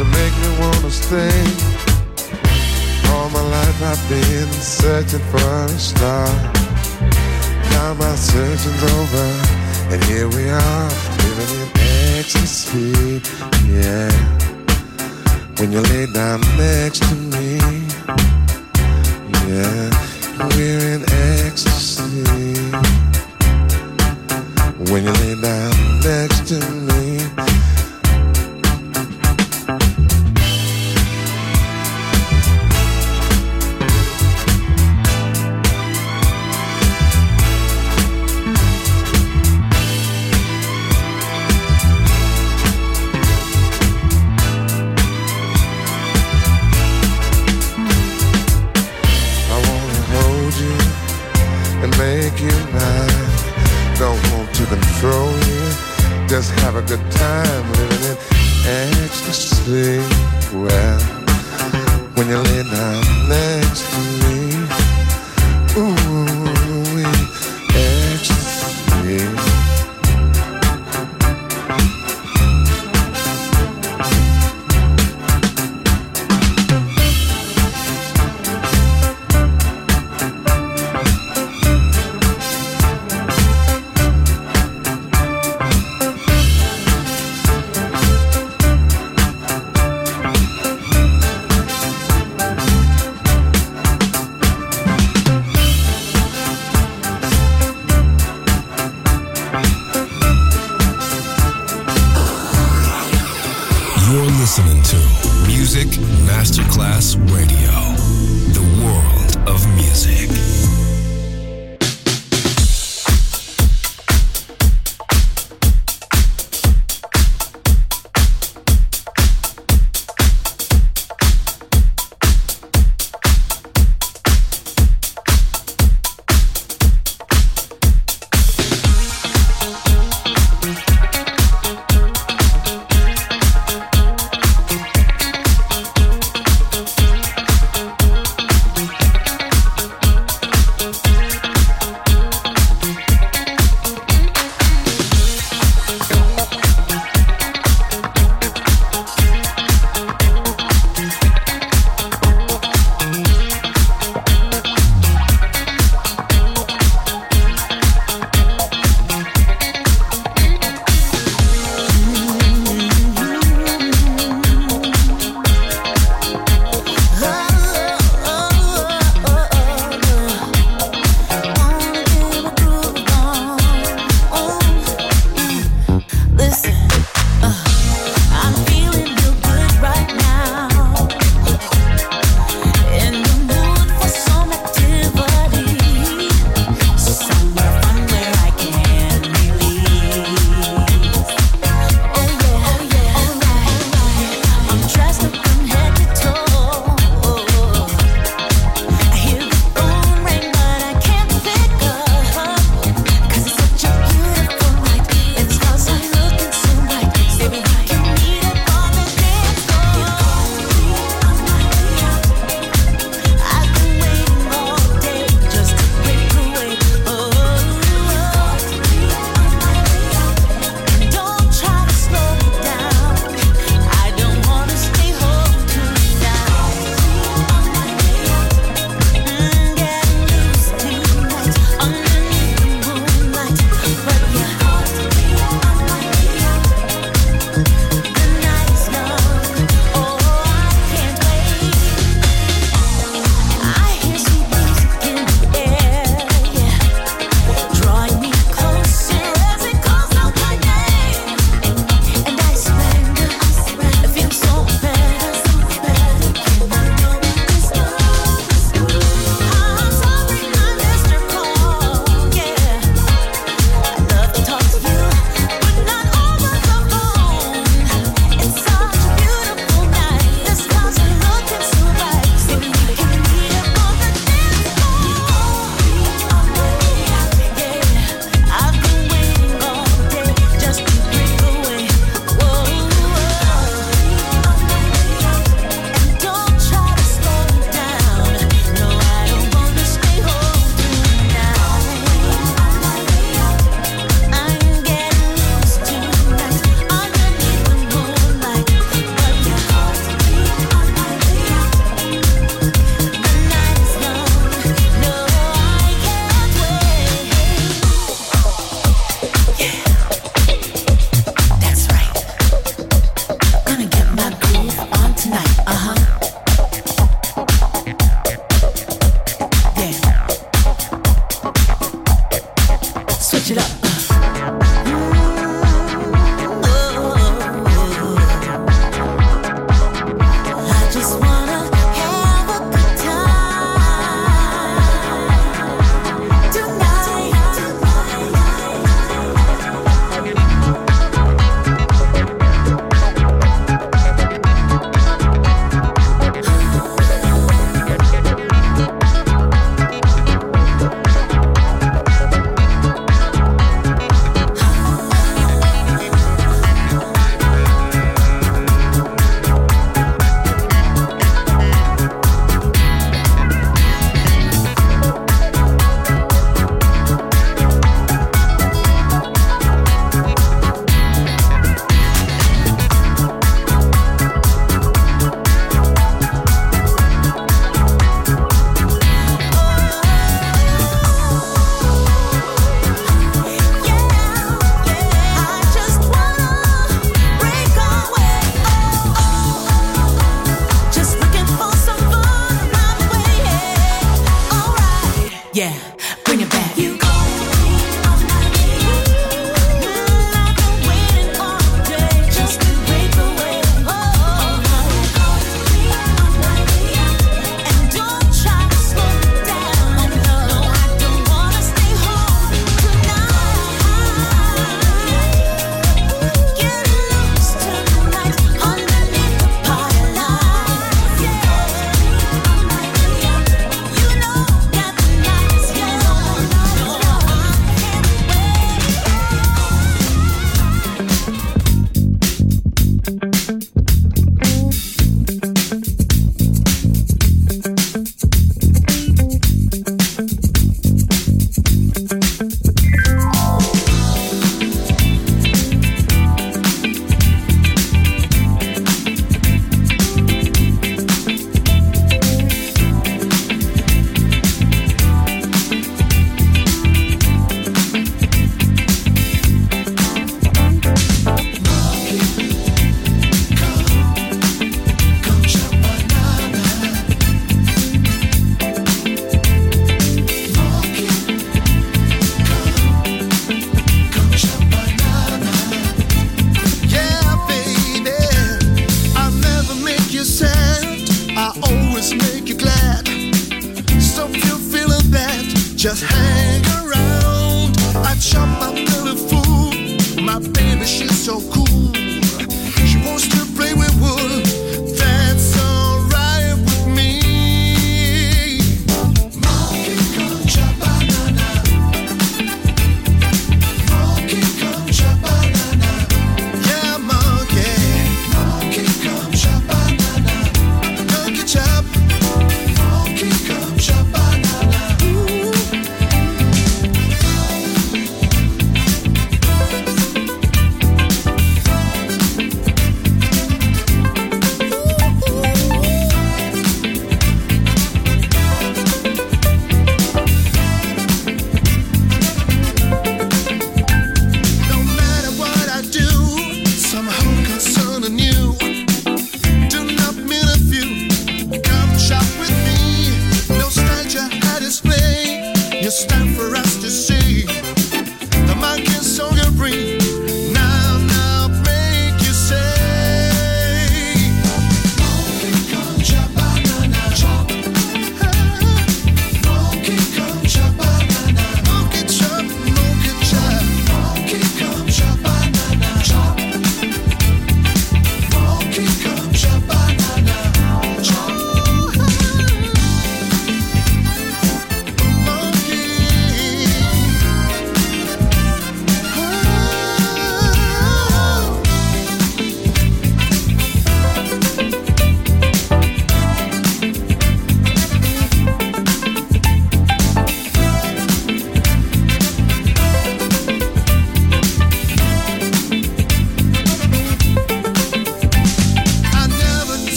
[0.00, 1.42] to make me wanna stay.
[3.12, 6.28] All my life I've been searching for a star.
[7.72, 9.26] Now my searching's over,
[9.92, 10.88] and here we are,
[11.20, 11.70] living in
[12.16, 13.20] ecstasy.
[13.76, 14.10] Yeah,
[15.58, 17.58] when you lay down next to me,
[19.50, 19.90] yeah,
[20.54, 21.02] we're in
[21.44, 22.24] ecstasy.
[24.90, 27.09] When you lay down next to me.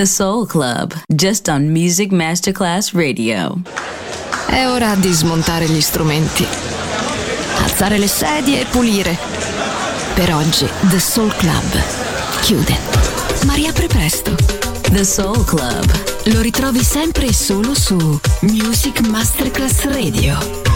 [0.00, 3.60] The Soul Club, just on Music Masterclass Radio.
[4.46, 6.46] È ora di smontare gli strumenti,
[7.58, 9.18] alzare le sedie e pulire.
[10.14, 11.82] Per oggi The Soul Club
[12.40, 12.78] chiude,
[13.44, 14.34] ma riapre presto.
[14.90, 15.84] The Soul Club.
[16.32, 20.69] Lo ritrovi sempre e solo su Music Masterclass Radio.